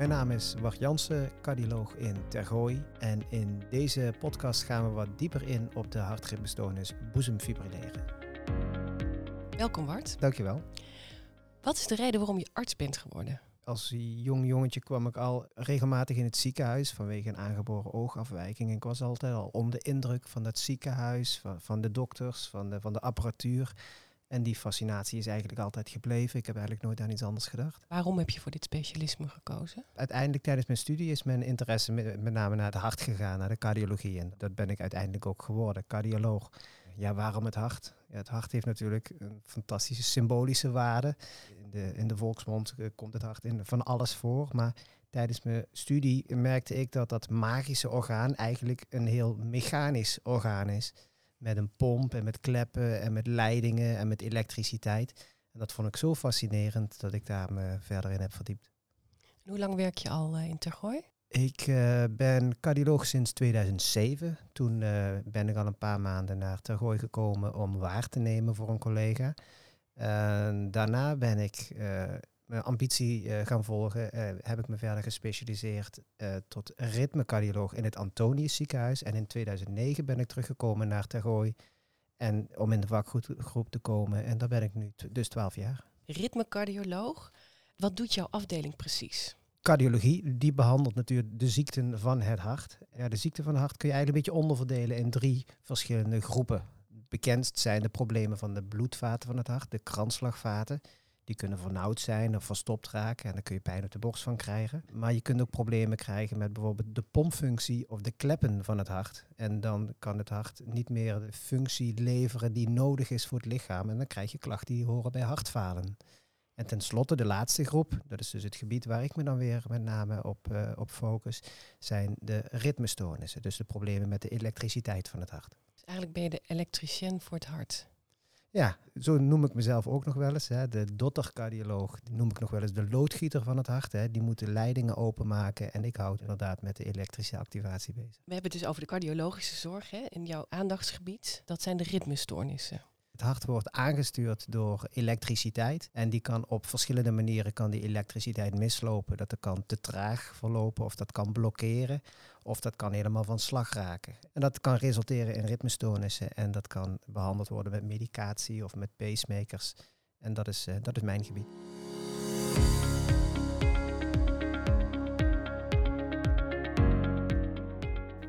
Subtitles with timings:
[0.00, 2.82] Mijn naam is Wart Jansen, cardioloog in Tergooi.
[2.98, 8.04] En in deze podcast gaan we wat dieper in op de hartritmestoornis boezemfibrilleren.
[9.56, 10.20] Welkom Bart.
[10.20, 10.62] Dankjewel.
[11.62, 13.40] Wat is de reden waarom je arts bent geworden?
[13.64, 18.68] Als jong jongetje kwam ik al regelmatig in het ziekenhuis vanwege een aangeboren oogafwijking.
[18.68, 22.46] En ik was altijd al onder de indruk van dat ziekenhuis, van, van de dokters,
[22.46, 23.72] van de, van de apparatuur.
[24.30, 26.38] En die fascinatie is eigenlijk altijd gebleven.
[26.38, 27.84] Ik heb eigenlijk nooit aan iets anders gedacht.
[27.88, 29.84] Waarom heb je voor dit specialisme gekozen?
[29.94, 33.48] Uiteindelijk tijdens mijn studie is mijn interesse met, met name naar het hart gegaan, naar
[33.48, 34.20] de cardiologie.
[34.20, 36.50] En dat ben ik uiteindelijk ook geworden, cardioloog.
[36.96, 37.94] Ja, waarom het hart?
[38.08, 41.16] Ja, het hart heeft natuurlijk een fantastische symbolische waarde.
[41.62, 44.48] In de, in de volksmond eh, komt het hart in van alles voor.
[44.52, 44.74] Maar
[45.10, 50.92] tijdens mijn studie merkte ik dat dat magische orgaan eigenlijk een heel mechanisch orgaan is.
[51.40, 55.34] Met een pomp en met kleppen en met leidingen en met elektriciteit.
[55.52, 58.70] En dat vond ik zo fascinerend dat ik daar me verder in heb verdiept.
[59.44, 61.00] En hoe lang werk je al uh, in Tergooi?
[61.28, 64.38] Ik uh, ben cardioloog sinds 2007.
[64.52, 68.54] Toen uh, ben ik al een paar maanden naar Tergooi gekomen om waar te nemen
[68.54, 69.34] voor een collega.
[70.70, 71.70] Daarna ben ik
[72.50, 74.08] mijn ambitie gaan volgen.
[74.42, 76.00] heb ik me verder gespecialiseerd
[76.48, 79.02] tot ritmecardioloog in het Antonius ziekenhuis.
[79.02, 81.54] En in 2009 ben ik teruggekomen naar Tergooi.
[82.16, 84.24] En om in de vakgroep te komen.
[84.24, 85.84] En daar ben ik nu dus 12 jaar.
[86.06, 87.32] Ritmecardioloog.
[87.76, 89.36] Wat doet jouw afdeling precies?
[89.62, 92.78] cardiologie, die behandelt natuurlijk de ziekten van het hart.
[92.96, 96.20] Ja, de ziekte van het hart kun je eigenlijk een beetje onderverdelen in drie verschillende
[96.20, 96.64] groepen.
[96.88, 100.80] Bekendst zijn de problemen van de bloedvaten van het hart, de kransslagvaten.
[101.30, 104.22] Die kunnen vernauwd zijn of verstopt raken en daar kun je pijn op de borst
[104.22, 104.84] van krijgen.
[104.92, 108.88] Maar je kunt ook problemen krijgen met bijvoorbeeld de pompfunctie of de kleppen van het
[108.88, 109.26] hart.
[109.36, 113.46] En dan kan het hart niet meer de functie leveren die nodig is voor het
[113.46, 113.90] lichaam.
[113.90, 115.96] En dan krijg je klachten die horen bij hartfalen.
[116.54, 119.64] En tenslotte de laatste groep, dat is dus het gebied waar ik me dan weer
[119.68, 121.42] met name op, uh, op focus,
[121.78, 123.42] zijn de ritmestoornissen.
[123.42, 125.56] Dus de problemen met de elektriciteit van het hart.
[125.72, 127.88] Dus eigenlijk ben je de elektricien voor het hart.
[128.52, 130.48] Ja, zo noem ik mezelf ook nog wel eens.
[130.48, 130.68] Hè.
[130.68, 133.92] De dottercardioloog die noem ik nog wel eens de loodgieter van het hart.
[133.92, 134.10] Hè.
[134.10, 138.22] Die moet de leidingen openmaken en ik houd inderdaad met de elektrische activatie bezig.
[138.24, 141.42] We hebben het dus over de cardiologische zorg hè, in jouw aandachtsgebied.
[141.44, 142.82] Dat zijn de ritmestoornissen.
[143.10, 145.88] Het hart wordt aangestuurd door elektriciteit.
[145.92, 149.16] En die kan op verschillende manieren kan die elektriciteit mislopen.
[149.16, 152.02] Dat kan te traag verlopen of dat kan blokkeren.
[152.50, 154.14] Of dat kan helemaal van slag raken.
[154.32, 156.30] En dat kan resulteren in ritmestoornissen.
[156.30, 159.74] En dat kan behandeld worden met medicatie of met pacemakers.
[160.18, 161.46] En dat is, uh, dat is mijn gebied.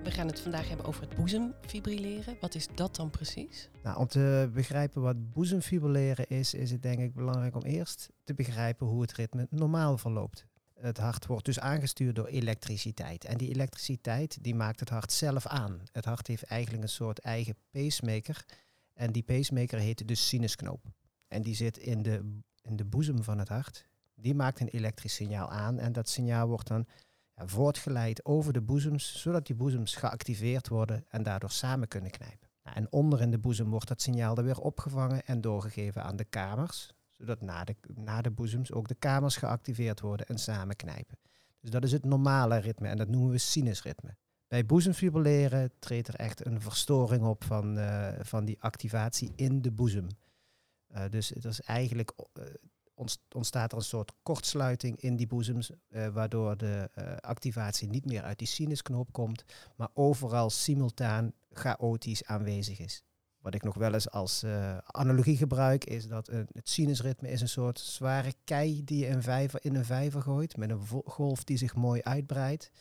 [0.04, 2.38] We gaan het vandaag hebben over het boezemfibrilleren.
[2.40, 3.70] Wat is dat dan precies?
[3.84, 8.34] Nou, om te begrijpen wat boezemfibrilleren is, is het denk ik belangrijk om eerst te
[8.34, 10.50] begrijpen hoe het ritme normaal verloopt.
[10.82, 13.26] Het hart wordt dus aangestuurd door elektriciteit.
[13.26, 15.82] En die elektriciteit die maakt het hart zelf aan.
[15.92, 18.46] Het hart heeft eigenlijk een soort eigen pacemaker.
[18.94, 20.86] En die pacemaker heet de sinusknoop.
[21.28, 23.86] En die zit in de, in de boezem van het hart.
[24.16, 25.80] Die maakt een elektrisch signaal aan.
[25.80, 26.88] En dat signaal wordt dan
[27.36, 32.50] voortgeleid over de boezems, zodat die boezems geactiveerd worden en daardoor samen kunnen knijpen.
[32.64, 36.16] Nou, en onder in de boezem wordt dat signaal er weer opgevangen en doorgegeven aan
[36.16, 36.92] de kamers,
[37.22, 41.18] zodat na de, na de boezems ook de kamers geactiveerd worden en samen knijpen.
[41.60, 44.16] Dus dat is het normale ritme en dat noemen we sinusritme.
[44.48, 49.72] Bij boezemfibrilleren treedt er echt een verstoring op van, uh, van die activatie in de
[49.72, 50.08] boezem.
[50.92, 52.46] Uh, dus het is eigenlijk uh,
[53.32, 55.72] ontstaat er een soort kortsluiting in die boezems,
[56.14, 56.90] waardoor de
[57.20, 59.44] activatie niet meer uit die sinusknoop komt,
[59.76, 63.04] maar overal simultaan chaotisch aanwezig is.
[63.42, 67.50] Wat ik nog wel eens als uh, analogie gebruik, is dat het sinusritme is een
[67.50, 71.58] soort zware kei die je in, vijver, in een vijver gooit, met een golf die
[71.58, 72.72] zich mooi uitbreidt.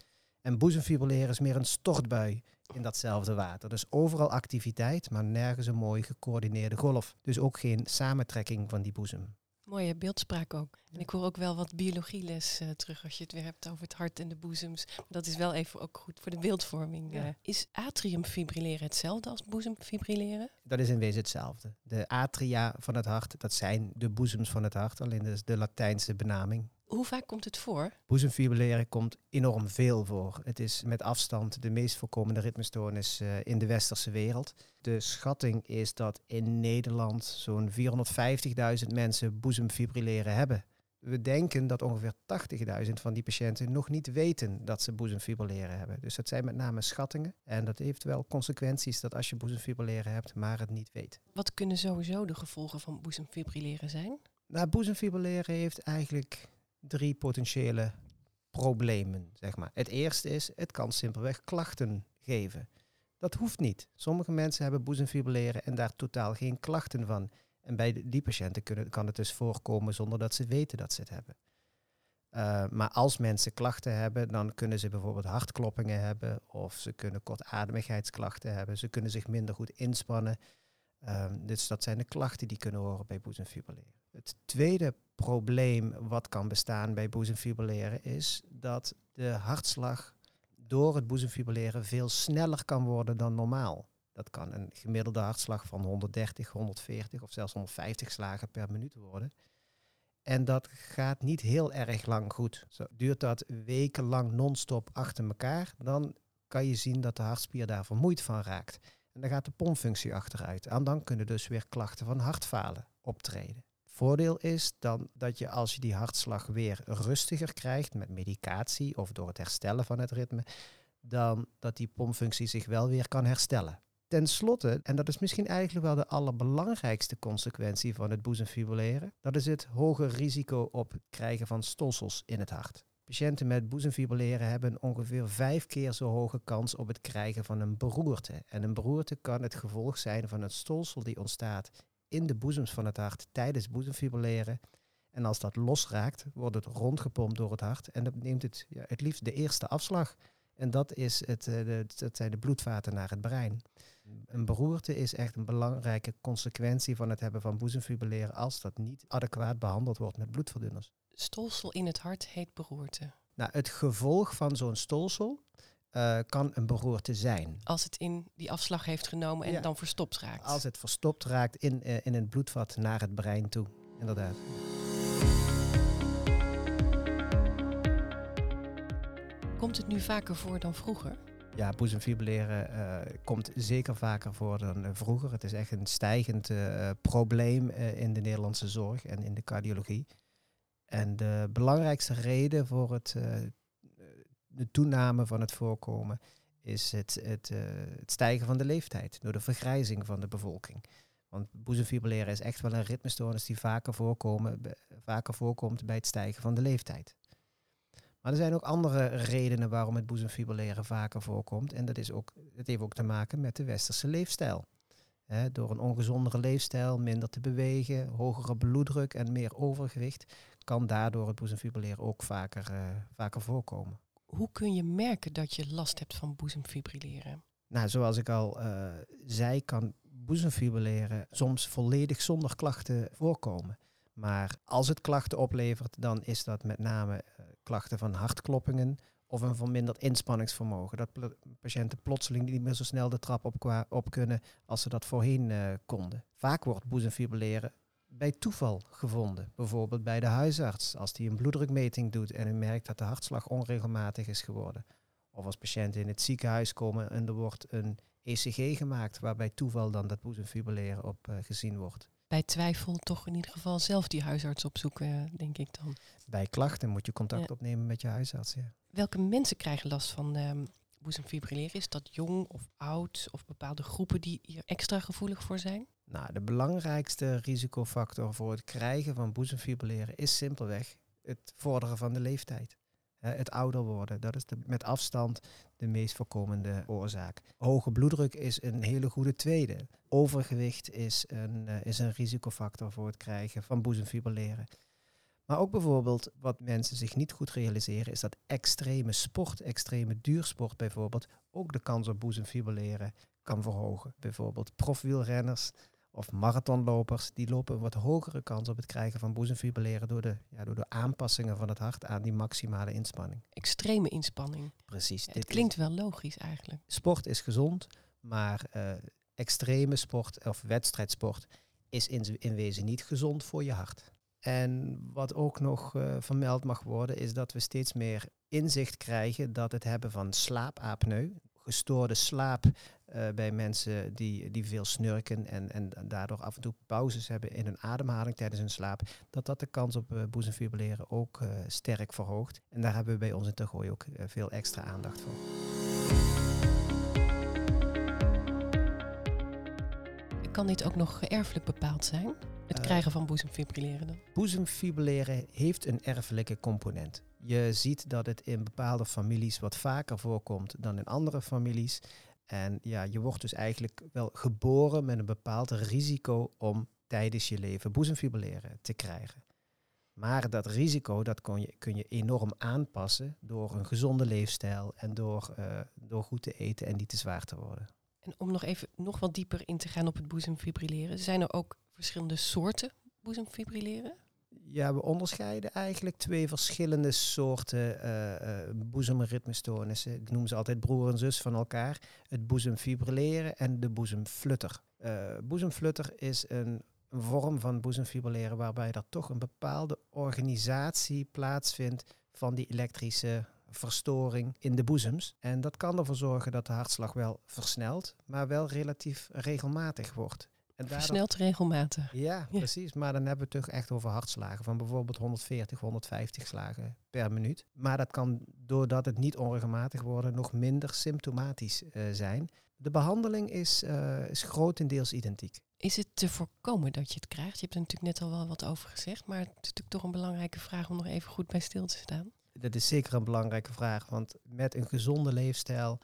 [0.40, 2.42] En boezemfibrilleren is meer een stortbui
[2.74, 3.68] in datzelfde water.
[3.68, 7.16] Dus overal activiteit, maar nergens een mooi gecoördineerde golf.
[7.22, 9.34] Dus ook geen samentrekking van die boezem.
[9.70, 10.78] Mooie beeldspraak ook.
[10.92, 13.82] En ik hoor ook wel wat biologieles uh, terug als je het weer hebt over
[13.82, 14.84] het hart en de boezems.
[15.08, 17.12] Dat is wel even ook goed voor de beeldvorming.
[17.12, 17.24] Ja.
[17.24, 20.50] Uh, is atriumfibrilleren hetzelfde als boezemfibrilleren?
[20.62, 21.74] Dat is in wezen hetzelfde.
[21.82, 25.00] De atria van het hart, dat zijn de boezems van het hart.
[25.00, 26.68] Alleen dat is de Latijnse benaming.
[26.90, 27.92] Hoe vaak komt het voor?
[28.06, 30.40] Boezemfibrilleren komt enorm veel voor.
[30.44, 34.54] Het is met afstand de meest voorkomende ritmestoornis uh, in de westerse wereld.
[34.80, 40.64] De schatting is dat in Nederland zo'n 450.000 mensen boezemfibrilleren hebben.
[40.98, 42.12] We denken dat ongeveer
[42.86, 46.00] 80.000 van die patiënten nog niet weten dat ze boezemfibrilleren hebben.
[46.00, 47.34] Dus dat zijn met name schattingen.
[47.44, 51.20] En dat heeft wel consequenties dat als je boezemfibrilleren hebt, maar het niet weet.
[51.32, 54.18] Wat kunnen sowieso de gevolgen van boezemfibrilleren zijn?
[54.46, 56.48] Nou, boezemfibrilleren heeft eigenlijk
[56.80, 57.92] drie potentiële
[58.50, 59.70] problemen, zeg maar.
[59.74, 62.68] Het eerste is, het kan simpelweg klachten geven.
[63.18, 63.88] Dat hoeft niet.
[63.94, 67.30] Sommige mensen hebben boezemfibrilleren en daar totaal geen klachten van.
[67.60, 71.00] En bij die patiënten kunnen, kan het dus voorkomen zonder dat ze weten dat ze
[71.00, 71.36] het hebben.
[72.36, 77.22] Uh, maar als mensen klachten hebben, dan kunnen ze bijvoorbeeld hartkloppingen hebben of ze kunnen
[77.22, 78.78] kortademigheidsklachten hebben.
[78.78, 80.36] Ze kunnen zich minder goed inspannen.
[81.08, 83.92] Um, dus dat zijn de klachten die kunnen horen bij boezemfibrilleren.
[84.10, 90.14] Het tweede probleem wat kan bestaan bij boezemfibrilleren is dat de hartslag
[90.56, 93.88] door het boezemfibrilleren veel sneller kan worden dan normaal.
[94.12, 99.32] Dat kan een gemiddelde hartslag van 130, 140 of zelfs 150 slagen per minuut worden.
[100.22, 102.66] En dat gaat niet heel erg lang goed.
[102.68, 106.16] Zo duurt dat wekenlang non-stop achter elkaar, dan
[106.48, 108.78] kan je zien dat de hartspier daar vermoeid van raakt.
[109.12, 110.66] En dan gaat de pompfunctie achteruit.
[110.66, 113.64] En dan kunnen dus weer klachten van hartfalen optreden.
[114.00, 119.12] Voordeel is dan dat je als je die hartslag weer rustiger krijgt met medicatie of
[119.12, 120.44] door het herstellen van het ritme,
[121.00, 123.80] dan dat die pompfunctie zich wel weer kan herstellen.
[124.08, 129.36] Ten slotte, en dat is misschien eigenlijk wel de allerbelangrijkste consequentie van het boezemfibrilleren, dat
[129.36, 132.84] is het hoge risico op krijgen van stolsels in het hart.
[133.04, 137.76] Patiënten met boezemfibrilleren hebben ongeveer vijf keer zo hoge kans op het krijgen van een
[137.76, 138.42] beroerte.
[138.46, 141.70] En een beroerte kan het gevolg zijn van een stolsel die ontstaat
[142.10, 144.60] in de boezems van het hart tijdens boezemfibrilleren.
[145.10, 148.84] En als dat losraakt, wordt het rondgepompt door het hart en dan neemt het ja,
[148.86, 150.16] het liefst de eerste afslag.
[150.54, 153.62] En dat, is het, uh, de, dat zijn de bloedvaten naar het brein.
[154.26, 159.04] Een beroerte is echt een belangrijke consequentie van het hebben van boezemfibrilleren als dat niet
[159.08, 160.92] adequaat behandeld wordt met bloedverdunners.
[161.12, 163.12] Stolsel in het hart heet beroerte.
[163.34, 165.44] Nou, het gevolg van zo'n stolsel
[165.92, 167.60] uh, kan een beroerte zijn.
[167.62, 170.44] Als het in die afslag heeft genomen en dan verstopt raakt.
[170.44, 173.66] Als het verstopt raakt in, uh, in het bloedvat naar het brein toe,
[173.98, 174.34] inderdaad.
[179.58, 181.16] Komt het nu vaker voor dan vroeger?
[181.56, 185.32] Ja, boezemfibrilleren uh, komt zeker vaker voor dan vroeger.
[185.32, 186.50] Het is echt een stijgend
[187.00, 190.06] probleem in de Nederlandse zorg en in de cardiologie.
[190.86, 193.14] En de belangrijkste reden voor het
[194.60, 196.20] de toename van het voorkomen
[196.60, 197.58] is het, het, uh,
[197.98, 200.84] het, stijgen van de leeftijd door de vergrijzing van de bevolking.
[201.28, 203.94] Want boezemfibrilleren is echt wel een ritmestoornis die vaker,
[205.34, 207.16] voorkomt bij het stijgen van de leeftijd.
[208.20, 211.72] Maar er zijn ook andere redenen waarom het boezemfibrilleren vaker voorkomt.
[211.72, 212.32] En dat, is ook,
[212.64, 214.64] heeft ook te maken met de westerse leefstijl.
[215.52, 220.34] door een ongezondere leefstijl, minder te bewegen, hogere bloeddruk en meer overgewicht,
[220.64, 222.78] kan daardoor het boezemfibrilleren ook vaker, uh,
[223.14, 223.98] vaker voorkomen.
[224.36, 227.42] Hoe kun je merken dat je last hebt van boezemfibrilleren?
[227.66, 228.92] Nou, zoals ik al uh,
[229.26, 233.78] zei, kan boezemfibrilleren soms volledig zonder klachten voorkomen.
[234.12, 238.96] Maar als het klachten oplevert, dan is dat met name uh, klachten van hartkloppingen
[239.26, 240.96] of een verminderd inspanningsvermogen.
[240.96, 241.10] Dat
[241.60, 245.50] patiënten plotseling niet meer zo snel de trap op, op kunnen als ze dat voorheen
[245.50, 246.24] uh, konden.
[246.34, 247.72] Vaak wordt boezemfibrilleren
[248.20, 249.52] bij toeval gevonden.
[249.56, 253.48] Bijvoorbeeld bij de huisarts, als die een bloeddrukmeting doet en u merkt dat de hartslag
[253.48, 254.86] onregelmatig is geworden.
[255.30, 259.90] Of als patiënten in het ziekenhuis komen en er wordt een ECG gemaakt, waarbij toeval
[259.90, 262.08] dan dat boezemfibrilleren op uh, gezien wordt.
[262.28, 265.96] Bij twijfel toch in ieder geval zelf die huisarts opzoeken, denk ik dan.
[266.26, 267.54] Bij klachten moet je contact ja.
[267.54, 268.54] opnemen met je huisarts.
[268.54, 268.72] Ja.
[268.90, 270.66] Welke mensen krijgen last van um,
[270.98, 271.74] boezemfibrilleren?
[271.74, 275.86] Is dat jong of oud of bepaalde groepen die hier extra gevoelig voor zijn?
[276.10, 282.20] Nou, de belangrijkste risicofactor voor het krijgen van boezemfibrilleren is simpelweg het vorderen van de
[282.20, 282.78] leeftijd.
[283.18, 285.40] het ouder worden, dat is de, met afstand
[285.76, 287.40] de meest voorkomende oorzaak.
[287.58, 289.88] Hoge bloeddruk is een hele goede tweede.
[290.08, 294.66] Overgewicht is een, uh, is een risicofactor voor het krijgen van boezemfibrilleren.
[295.44, 300.76] Maar ook bijvoorbeeld wat mensen zich niet goed realiseren, is dat extreme sport, extreme duursport
[300.76, 304.14] bijvoorbeeld, ook de kans op boezemfibrilleren kan verhogen.
[304.18, 305.70] Bijvoorbeeld profwielrenners
[306.10, 310.36] of marathonlopers, die lopen een wat hogere kans op het krijgen van boezemfibrilleren door de,
[310.48, 313.40] ja, door de aanpassingen van het hart aan die maximale inspanning.
[313.50, 314.72] Extreme inspanning.
[314.84, 315.28] Precies.
[315.32, 316.82] Het klinkt wel logisch eigenlijk.
[316.86, 317.86] Sport is gezond,
[318.20, 318.92] maar uh,
[319.34, 321.46] extreme sport of wedstrijdsport
[321.88, 324.12] is in, in wezen niet gezond voor je hart.
[324.40, 329.52] En wat ook nog uh, vermeld mag worden, is dat we steeds meer inzicht krijgen
[329.52, 332.64] dat het hebben van slaapapneu, gestoorde slaap
[333.14, 337.50] uh, bij mensen die, die veel snurken en, en daardoor af en toe pauzes hebben
[337.50, 339.00] in hun ademhaling tijdens hun slaap,
[339.30, 342.60] dat dat de kans op uh, boezemfibrilleren ook uh, sterk verhoogt.
[342.70, 345.32] En daar hebben we bij ons in Tergooi ook veel extra aandacht voor.
[350.50, 352.34] Kan dit ook nog erfelijk bepaald zijn?
[352.66, 354.18] Het Eh, krijgen van boezemfibrilleren dan?
[354.34, 357.22] Boezemfibrilleren heeft een erfelijke component.
[357.36, 362.00] Je ziet dat het in bepaalde families wat vaker voorkomt dan in andere families.
[362.50, 367.58] En ja, je wordt dus eigenlijk wel geboren met een bepaald risico om tijdens je
[367.58, 369.44] leven boezemfibrilleren te krijgen.
[370.12, 375.14] Maar dat risico dat kun, je, kun je enorm aanpassen door een gezonde leefstijl en
[375.14, 377.88] door, eh, door goed te eten en niet te zwaar te worden.
[378.20, 381.18] En om nog even nog wat dieper in te gaan op het boezemfibrilleren.
[381.18, 384.16] Zijn er ook verschillende soorten boezemfibrilleren?
[384.72, 390.14] Ja, we onderscheiden eigenlijk twee verschillende soorten eh boezemritmestoornissen.
[390.14, 391.98] Ik noem ze altijd broer en zus van elkaar.
[392.28, 394.80] Het boezemfibrilleren en de boezemflutter.
[394.96, 402.04] Eh boezemflutter is een, een vorm van boezemfibrilleren waarbij er toch een bepaalde organisatie plaatsvindt
[402.32, 405.34] van die elektrische verstoring in de boezems.
[405.38, 410.48] En dat kan ervoor zorgen dat de hartslag wel versnelt, maar wel relatief regelmatig wordt.
[410.80, 412.12] En daardoor- Versneld regelmatig.
[412.12, 412.58] ja, Ja.
[412.58, 412.92] precies.
[412.92, 417.32] Maar dan hebben we het toch echt over hartslagen van bijvoorbeeld 140, 150 slagen per
[417.32, 417.64] minuut.
[417.72, 422.48] Maar dat kan, doordat het niet onregelmatig wordt, nog minder symptomatisch eh, zijn.
[422.76, 425.58] De behandeling is, eh, is grotendeels identiek.
[425.76, 427.54] Is het te voorkomen dat je het krijgt?
[427.54, 430.02] Je hebt er natuurlijk net al wel wat over gezegd, maar het is natuurlijk toch
[430.02, 432.30] een belangrijke vraag om nog even goed bij stil te staan.
[432.52, 435.98] Dat is zeker een belangrijke vraag, want met een gezonde leefstijl,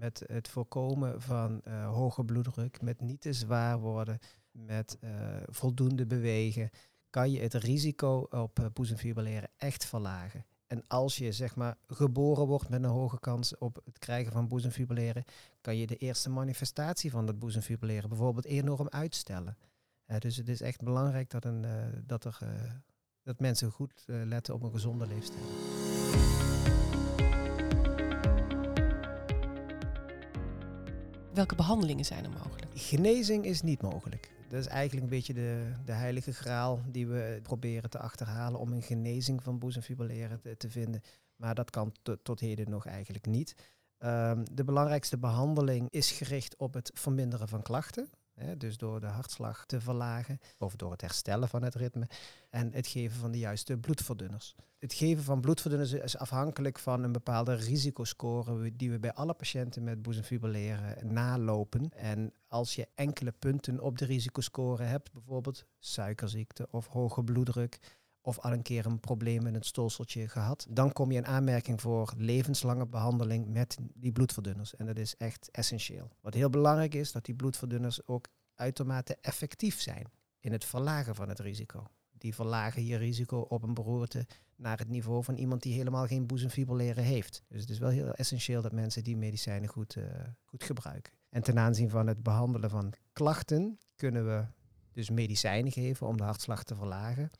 [0.00, 4.18] met het voorkomen van eh, hoge bloeddruk, met niet te zwaar worden,
[4.50, 5.10] met eh,
[5.46, 6.70] voldoende bewegen,
[7.10, 10.44] kan je het risico op uh, boezemfibrilleren echt verlagen.
[10.66, 14.48] En als je zeg maar geboren wordt met een hoge kans op het krijgen van
[14.48, 15.24] boezemfibrilleren,
[15.60, 19.56] kan je de eerste manifestatie van dat boezemfibrilleren bijvoorbeeld enorm uitstellen.
[20.18, 21.64] Dus het is echt belangrijk dat, een,
[22.06, 22.38] dat, er,
[23.22, 25.79] dat mensen goed letten op een gezonde leefstijl.
[31.40, 32.66] Welke behandelingen zijn er mogelijk?
[32.74, 34.30] Genezing is niet mogelijk.
[34.48, 38.72] Dat is eigenlijk een beetje de, de heilige graal die we proberen te achterhalen om
[38.72, 41.02] een genezing van boezemfibrilleren te, te vinden.
[41.36, 41.92] Maar dat kan
[42.22, 43.54] tot heden nog eigenlijk niet.
[43.98, 48.10] Um, de belangrijkste behandeling is gericht op het verminderen van klachten.
[48.40, 52.08] Hè, dus door de hartslag te verlagen of door het herstellen van het ritme
[52.50, 54.54] en het geven van de juiste bloedverdunners.
[54.78, 59.84] Het geven van bloedverdunners is afhankelijk van een bepaalde risicoscore die we bij alle patiënten
[59.84, 61.90] met boezemfibrilleren nalopen.
[61.96, 68.38] En als je enkele punten op de risicoscore hebt, bijvoorbeeld suikerziekte of hoge bloeddruk, of
[68.38, 72.12] al een keer een probleem met het stolseltje gehad, dan kom je in aanmerking voor
[72.16, 74.76] levenslange behandeling met die bloedverdunners.
[74.76, 76.10] En dat is echt essentieel.
[76.20, 80.06] Wat heel belangrijk is, dat die bloedverdunners ook uitermate effectief zijn
[80.40, 81.86] in het verlagen van het risico.
[82.18, 86.26] Die verlagen je risico op een beroerte naar het niveau van iemand die helemaal geen
[86.26, 87.42] boezemfibrilleren heeft.
[87.48, 90.04] Dus het is wel heel essentieel dat mensen die medicijnen goed, uh,
[90.44, 91.12] goed gebruiken.
[91.28, 94.44] En ten aanzien van het behandelen van klachten kunnen we
[94.92, 97.30] dus medicijnen geven om de hartslag te verlagen.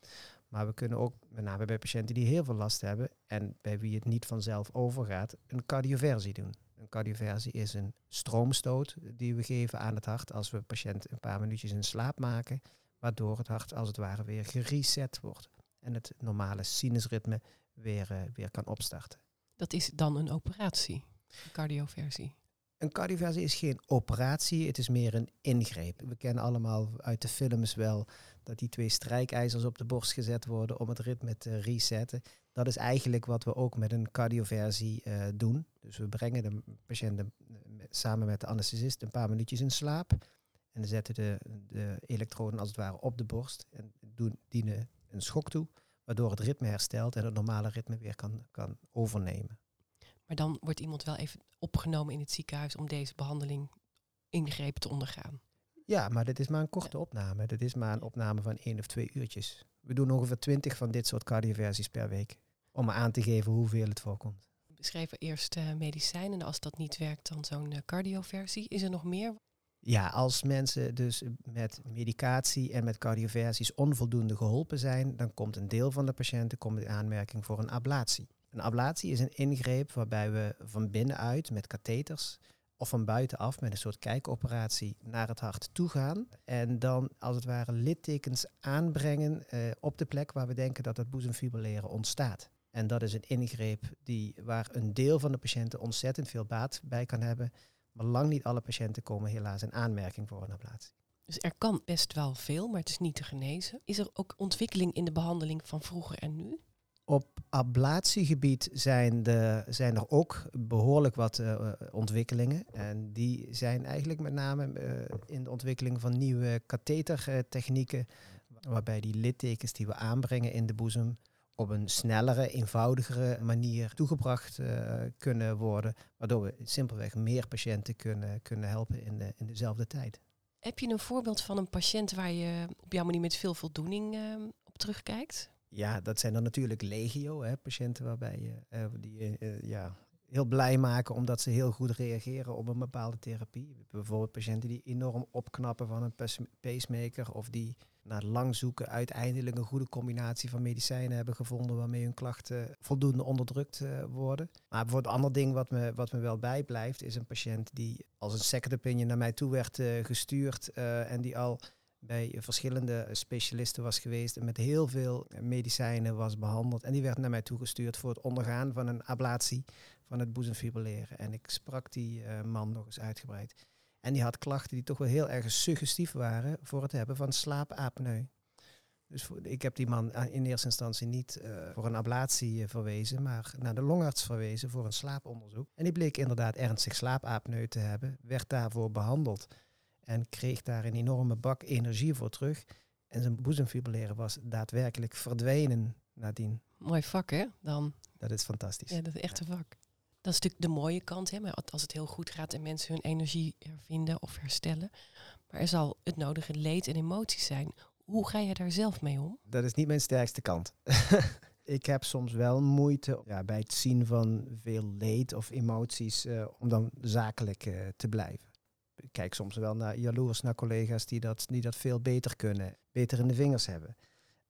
[0.50, 3.78] Maar we kunnen ook, met name bij patiënten die heel veel last hebben en bij
[3.78, 6.54] wie het niet vanzelf overgaat, een cardioversie doen.
[6.76, 11.11] Een cardioversie is een stroomstoot die we geven aan het hart als we de patiënt
[11.11, 12.62] een paar minuutjes in slaap maken,
[12.99, 15.49] waardoor het hart als het ware weer gereset wordt
[15.80, 17.40] en het normale sinusritme
[17.73, 19.21] weer, uh, weer kan opstarten.
[19.57, 21.04] Dat is dan een operatie,
[21.45, 22.35] een cardioversie.
[22.81, 26.03] Een cardioversie is geen operatie, het is meer een ingreep.
[26.07, 28.07] We kennen allemaal uit de films wel
[28.43, 32.23] dat die twee strijkijzers op de borst gezet worden om het ritme te resetten.
[32.53, 35.67] Dat is eigenlijk wat we ook met een cardioversie uh, doen.
[35.81, 37.23] Dus we brengen de patiënt
[37.91, 40.13] samen met de anesthesist een paar minuutjes in slaap.
[40.73, 45.23] En zetten de, de elektroden als het ware op de borst en doen, dienen een
[45.23, 45.67] schok toe,
[46.05, 49.59] waardoor het ritme herstelt en het normale ritme weer kan, kan overnemen.
[50.31, 53.71] Maar dan wordt iemand wel even opgenomen in het ziekenhuis om deze behandeling
[54.29, 55.41] ingrepen te ondergaan.
[55.87, 57.03] Ja, maar dit is maar een korte ja.
[57.03, 57.47] opname.
[57.47, 59.65] Dit is maar een opname van één of twee uurtjes.
[59.81, 62.39] We doen ongeveer twintig van dit soort cardioversies per week.
[62.73, 64.47] Om aan te geven hoeveel het voorkomt.
[64.67, 66.41] We beschreven eerst uh, medicijnen.
[66.41, 68.69] En als dat niet werkt, dan zo'n uh, cardioversie.
[68.69, 69.35] Is er nog meer?
[69.79, 75.69] Ja, als mensen dus met medicatie en met cardioversies onvoldoende geholpen zijn, dan komt een
[75.69, 78.29] deel van de patiënten komt in aanmerking voor een ablatie.
[78.50, 82.38] Een ablatie is een ingreep waarbij we van binnenuit met katheters
[82.76, 86.28] of van buitenaf met een soort kijkoperatie naar het hart toe gaan.
[86.45, 90.97] En dan als het ware littekens aanbrengen uh, op de plek waar we denken dat
[90.97, 92.50] het boezemfibrilleren ontstaat.
[92.71, 96.80] En dat is een ingreep die, waar een deel van de patiënten ontzettend veel baat
[96.85, 97.52] bij kan hebben.
[97.92, 100.92] Maar lang niet alle patiënten komen helaas in aanmerking voor een ablatie.
[101.25, 103.80] Dus er kan best wel veel, maar het is niet te genezen.
[103.85, 106.61] Is er ook ontwikkeling in de behandeling van vroeger en nu?
[107.11, 112.64] Op ablatiegebied zijn, de, zijn er ook behoorlijk wat uh, ontwikkelingen.
[112.73, 118.07] En die zijn eigenlijk met name uh, in de ontwikkeling van nieuwe kathetertechnieken,
[118.69, 121.19] waarbij die littekens die we aanbrengen in de boezem
[121.55, 128.43] op een snellere, eenvoudigere manier toegebracht uh, kunnen worden, waardoor we simpelweg meer patiënten kunnen,
[128.43, 130.21] kunnen helpen in, de, in dezelfde tijd.
[130.59, 134.14] Heb je een voorbeeld van een patiënt waar je op jouw manier met veel voldoening
[134.14, 134.21] uh,
[134.64, 135.50] op terugkijkt?
[135.73, 139.37] Ja, dat zijn dan natuurlijk legio, hè, patiënten waarbij je uh, die
[139.67, 139.97] ja,
[140.31, 143.87] heel blij maken omdat ze heel goed reageren op een bepaalde therapie.
[143.91, 146.15] Bijvoorbeeld patiënten die enorm opknappen van een
[146.61, 152.03] pacemaker of die na lang zoeken uiteindelijk een goede combinatie van medicijnen hebben gevonden waarmee
[152.03, 154.50] hun klachten voldoende onderdrukt uh, worden.
[154.69, 158.07] Maar bijvoorbeeld een ander ding wat me, wat me wel bijblijft is een patiënt die
[158.19, 161.61] als een second opinion naar mij toe werd gestuurd en die al
[162.02, 166.83] bij verschillende specialisten was geweest en met heel veel medicijnen was behandeld.
[166.83, 169.64] En die werd naar mij toegestuurd voor het ondergaan van een ablatie
[170.04, 171.19] van het boezemfibrilleren.
[171.19, 173.54] En ik sprak die man nog eens uitgebreid.
[174.00, 177.33] En die had klachten die toch wel heel erg suggestief waren voor het hebben van
[177.33, 178.25] slaapapneu.
[179.07, 181.40] Dus ik heb die man in eerste instantie niet
[181.75, 185.69] voor een ablatie verwezen, maar naar de longarts verwezen voor een slaaponderzoek.
[185.75, 189.47] En die bleek inderdaad ernstig slaapapneu te hebben, werd daarvoor behandeld
[190.11, 192.64] en kreeg daar een enorme bak energie voor terug.
[193.09, 196.61] En zijn boezemfibrilleren was daadwerkelijk verdwenen nadien.
[196.76, 197.95] Mooi vak hè, dan?
[198.19, 198.90] Dat is fantastisch.
[198.90, 199.76] Ja, dat is echt een vak.
[200.21, 201.31] Dat is natuurlijk de mooie kant.
[201.31, 201.40] Hè?
[201.40, 204.90] Maar als het heel goed gaat en mensen hun energie hervinden of herstellen.
[205.50, 207.73] Maar er zal het nodige leed en emoties zijn.
[208.05, 209.38] Hoe ga je daar zelf mee om?
[209.43, 210.73] Dat is niet mijn sterkste kant.
[211.62, 216.47] ik heb soms wel moeite ja, bij het zien van veel leed of emoties uh,
[216.59, 218.50] om dan zakelijk uh, te blijven.
[219.12, 223.19] Kijk soms wel naar jaloers naar collega's die dat, die dat veel beter kunnen, beter
[223.19, 223.97] in de vingers hebben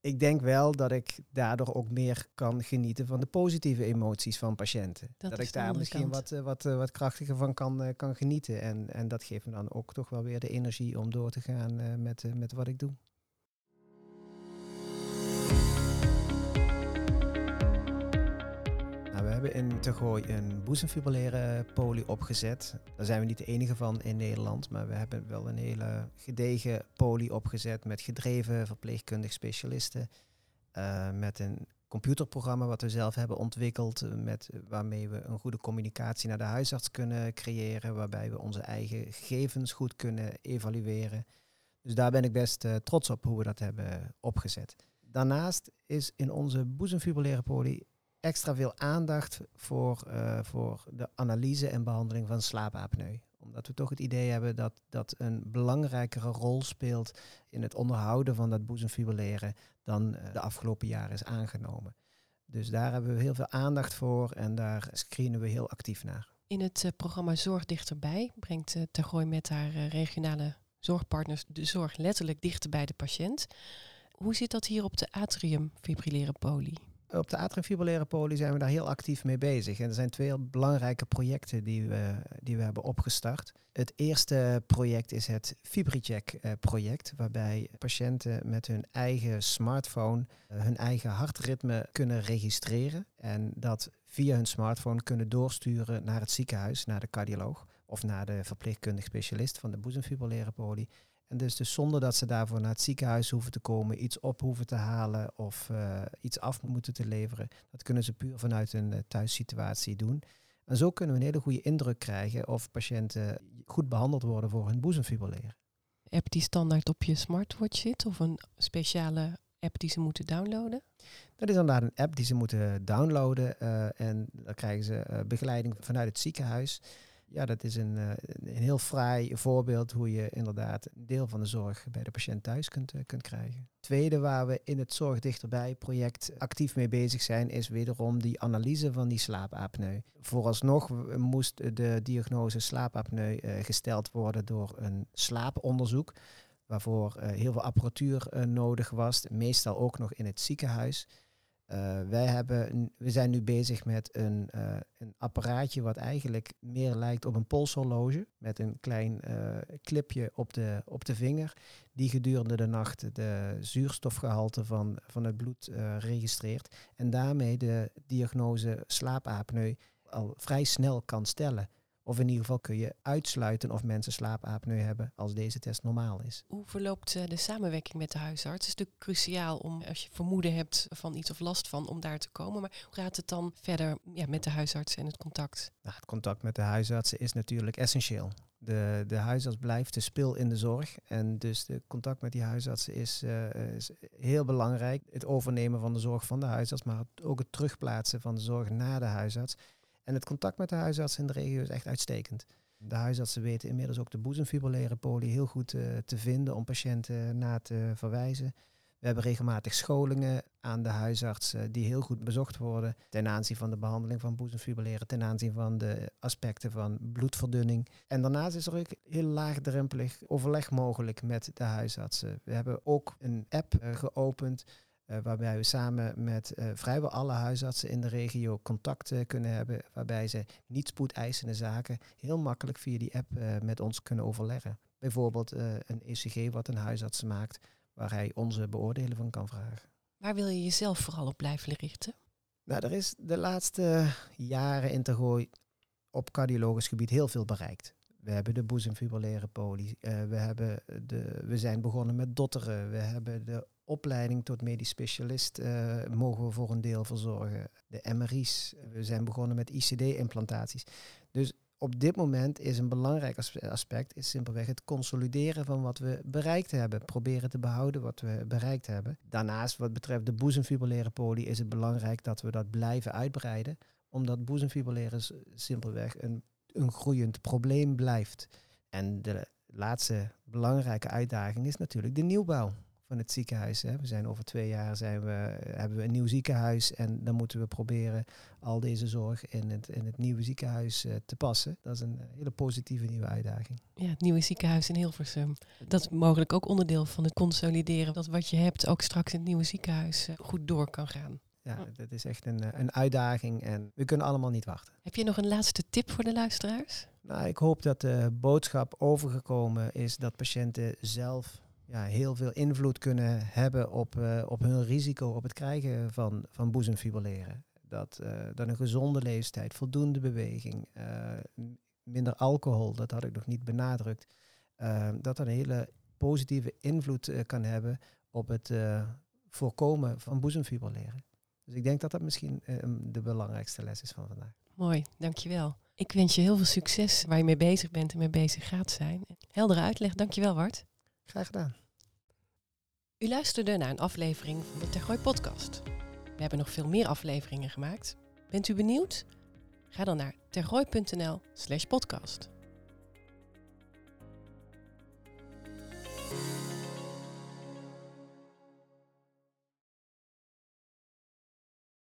[0.00, 4.55] ik denk wel dat ik daardoor ook meer kan genieten van de positieve emoties van
[4.55, 5.14] patiënten.
[5.17, 8.61] Dat, ik daar misschien wat, uh, wat, uh, wat krachtiger van kan, uh, kan genieten.
[8.61, 11.40] En, en dat geeft me dan ook toch wel weer de energie om door te
[11.40, 12.93] gaan met, met wat ik doe.
[19.41, 22.75] Hebben in Tegooi een boezemfibrilleren poli opgezet.
[22.97, 26.09] Daar zijn we niet de enige van in Nederland, maar we hebben wel een hele
[26.15, 30.09] gedegen poli opgezet met gedreven verpleegkundig specialisten.
[30.79, 35.59] Uh, met een computerprogramma wat we zelf hebben ontwikkeld, uh, met, waarmee we een goede
[35.59, 41.26] communicatie naar de huisarts kunnen creëren, waarbij we onze eigen gegevens goed kunnen evalueren.
[41.83, 44.76] Dus daar ben ik best trots op hoe we dat hebben opgezet.
[45.00, 47.83] Daarnaast is in onze boezemfibrilleren poli
[48.21, 53.19] extra veel aandacht voor, uh, voor de analyse en behandeling van slaapapneu.
[53.39, 58.35] Omdat we toch het idee hebben dat dat een belangrijkere rol speelt in het onderhouden
[58.35, 59.54] van dat boezemfibrilleren
[59.85, 61.95] dan uh, de afgelopen jaren is aangenomen.
[62.47, 66.28] Dus daar hebben we heel veel aandacht voor en daar screenen we heel actief naar.
[66.47, 71.97] In het uh, programma Zorg Dichterbij brengt uh, Tergooi met haar regionale zorgpartners de zorg
[71.97, 73.47] letterlijk dichter bij de patiënt.
[74.11, 76.75] Hoe zit dat hier op de atriumfibrilleren poli?
[77.13, 79.81] Op de atriumfibrillare poli zijn we daar heel actief mee bezig.
[79.81, 83.53] En er zijn twee belangrijke projecten die we, die we hebben opgestart.
[83.73, 91.11] Het eerste project is het FibriCheck-project, waarbij patiënten met hun eigen smartphone uh, hun eigen
[91.11, 93.07] hartritme kunnen registreren.
[93.17, 98.27] En dat via hun smartphone kunnen doorsturen naar het ziekenhuis, naar de cardioloog of naar
[98.27, 100.89] de verpleegkundig specialist van de boezemfibrillare poli.
[101.30, 104.40] En dus, dus zonder dat ze daarvoor naar het ziekenhuis hoeven te komen, iets op
[104.40, 107.49] hoeven te halen of uh, iets af moeten te leveren.
[107.71, 110.23] Dat kunnen ze puur vanuit hun uh, thuissituatie doen.
[110.64, 114.66] En zo kunnen we een hele goede indruk krijgen of patiënten goed behandeld worden voor
[114.66, 115.56] hun boezemfibrilleren.
[116.08, 120.82] App die standaard op je smartwatch zit of een speciale app die ze moeten downloaden?
[121.36, 125.75] Dat is inderdaad een app die ze moeten downloaden uh, en dan krijgen ze begeleiding
[125.80, 126.80] vanuit het ziekenhuis
[127.30, 131.40] ja, dat is een, uh, een heel fraai voorbeeld hoe je inderdaad een deel van
[131.40, 133.69] de zorg bij de patiënt thuis kunt, uh, kunt krijgen.
[133.80, 138.40] Tweede waar we in het Zorg Dichterbij project actief mee bezig zijn, is wederom die
[138.40, 140.00] analyse van die slaapapneu.
[140.21, 146.12] Vooralsnog moest de diagnose slaapapneu uh, gesteld worden door een slaaponderzoek,
[146.66, 151.08] waarvoor heel veel apparatuur nodig was, meestal ook nog in het ziekenhuis.
[151.73, 156.95] Uh, wij hebben, we zijn nu bezig met een, uh, een apparaatje wat eigenlijk meer
[156.95, 158.26] lijkt op een polshorloge.
[158.39, 161.56] Met een klein uh, clipje op de, op de vinger.
[161.93, 166.75] Die gedurende de nacht de zuurstofgehalte van, van het bloed registreert.
[166.97, 171.69] En daarmee de diagnose slaapapneu al vrij snel kan stellen
[172.11, 176.23] Of in ieder geval kun je uitsluiten of mensen slaapapneu hebben als deze test normaal
[176.23, 176.45] is.
[176.47, 178.67] Hoe verloopt eh, de samenwerking met de huisarts?
[178.67, 182.01] Het is natuurlijk cruciaal om, als je vermoeden hebt van iets of last van, om
[182.01, 182.61] daar te komen.
[182.61, 185.73] Maar hoe gaat het dan verder ja, met de huisarts en het contact?
[185.83, 188.33] Nou, het contact met de huisartsen is natuurlijk essentieel.
[188.59, 190.97] De, de huisarts blijft de spil in de zorg.
[191.05, 195.03] En dus de contact met die huisartsen is, uh, is heel belangrijk.
[195.11, 198.71] Het overnemen van de zorg van de huisarts, maar ook het terugplaatsen van de zorg
[198.71, 199.57] naar de huisarts.
[200.11, 202.47] En het contact met de huisartsen in de regio is echt uitstekend.
[202.77, 207.39] De huisartsen weten inmiddels ook de boezemfibrillaire poli heel goed uh, te vinden om patiënten
[207.39, 208.55] na te verwijzen.
[208.99, 213.71] We hebben regelmatig scholingen aan de huisartsen die heel goed bezocht worden ten aanzien van
[213.71, 217.89] de behandeling van boezemfibrilleren, ten aanzien van de aspecten van bloedverdunning.
[218.07, 222.41] En daarnaast is er ook heel laagdrempelig overleg mogelijk met de huisartsen.
[222.45, 224.65] We hebben ook een app uh, geopend
[225.11, 229.51] uh, waarbij we samen met uh, vrijwel alle huisartsen in de regio contact uh, kunnen
[229.51, 233.29] hebben, waarbij ze niet spoedeisende zaken heel makkelijk via die app
[233.63, 234.79] met ons kunnen overleggen.
[234.99, 235.53] Bijvoorbeeld
[235.87, 237.59] een ECG wat een huisarts maakt,
[237.93, 239.89] waar hij onze beoordeling van kan vragen.
[240.17, 242.15] Waar wil je jezelf vooral op blijven richten?
[242.65, 245.51] Nou, er is de laatste jaren in Tergooi
[246.11, 247.95] op cardiologisch gebied heel veel bereikt.
[248.21, 249.95] We hebben de boezemfibrillaire poli.
[250.01, 252.91] Uh, we, hebben de, we zijn begonnen met dotteren.
[252.91, 257.71] We hebben de opleiding tot medisch specialist uh, mogen we voor een deel verzorgen.
[257.87, 258.75] De MRI's.
[258.93, 260.85] We zijn begonnen met ICD-implantaties.
[261.31, 266.21] Dus op dit moment is een belangrijk aspect is simpelweg het consolideren van wat we
[266.25, 267.05] bereikt hebben.
[267.05, 269.19] Proberen te behouden wat we bereikt hebben.
[269.29, 273.79] Daarnaast, wat betreft de boezemfibrillaire poli, is het belangrijk dat we dat blijven uitbreiden.
[274.09, 275.21] Omdat boezemfibrilleren
[275.55, 278.49] simpelweg een, een groeiend probleem blijft.
[278.89, 282.73] En de laatste belangrijke uitdaging is natuurlijk de nieuwbouw
[283.11, 283.83] van het ziekenhuis.
[283.83, 283.97] Hè.
[283.97, 287.61] We zijn over twee jaar zijn we, hebben we een nieuw ziekenhuis en dan moeten
[287.61, 288.25] we proberen
[288.61, 291.77] al deze zorg in het, in het nieuwe ziekenhuis uh, te passen.
[291.83, 293.81] Dat is een hele positieve nieuwe uitdaging.
[293.95, 295.55] Ja, het nieuwe ziekenhuis in Hilversum.
[295.89, 298.15] Dat is mogelijk ook onderdeel van het consolideren.
[298.15, 301.41] Dat wat je hebt ook straks in het nieuwe ziekenhuis uh, goed door kan gaan.
[301.63, 304.95] Ja, dat is echt een, een uitdaging en we kunnen allemaal niet wachten.
[305.03, 307.07] Heb je nog een laatste tip voor de luisteraars?
[307.21, 312.99] Nou, ik hoop dat de boodschap overgekomen is dat patiënten zelf ja, heel veel invloed
[312.99, 317.65] kunnen hebben op, uh, op hun risico op het krijgen van, van boezemfibrilleren.
[317.83, 321.33] Dat, uh, dat een gezonde leeftijd, voldoende beweging, uh,
[322.03, 324.26] minder alcohol, dat had ik nog niet benadrukt,
[324.76, 327.99] dat dat een hele positieve invloed kan hebben
[328.31, 328.73] op het
[329.49, 331.25] voorkomen van boezemfibrilleren.
[331.65, 332.63] Dus ik denk dat dat misschien
[333.03, 334.53] de belangrijkste les is van vandaag.
[334.75, 335.76] Mooi, dankjewel.
[335.95, 338.91] Ik wens je heel veel succes waar je mee bezig bent en mee bezig gaat
[338.91, 339.26] zijn.
[339.50, 340.85] Heldere uitleg, dankjewel Wart.
[341.25, 341.75] Graag gedaan.
[343.21, 345.83] U luisterde naar een aflevering van de Tergooi podcast.
[346.25, 348.17] We hebben nog veel meer afleveringen gemaakt.
[348.50, 349.25] Bent u benieuwd?
[349.89, 352.49] Ga dan naar tergooi.nl slash podcast.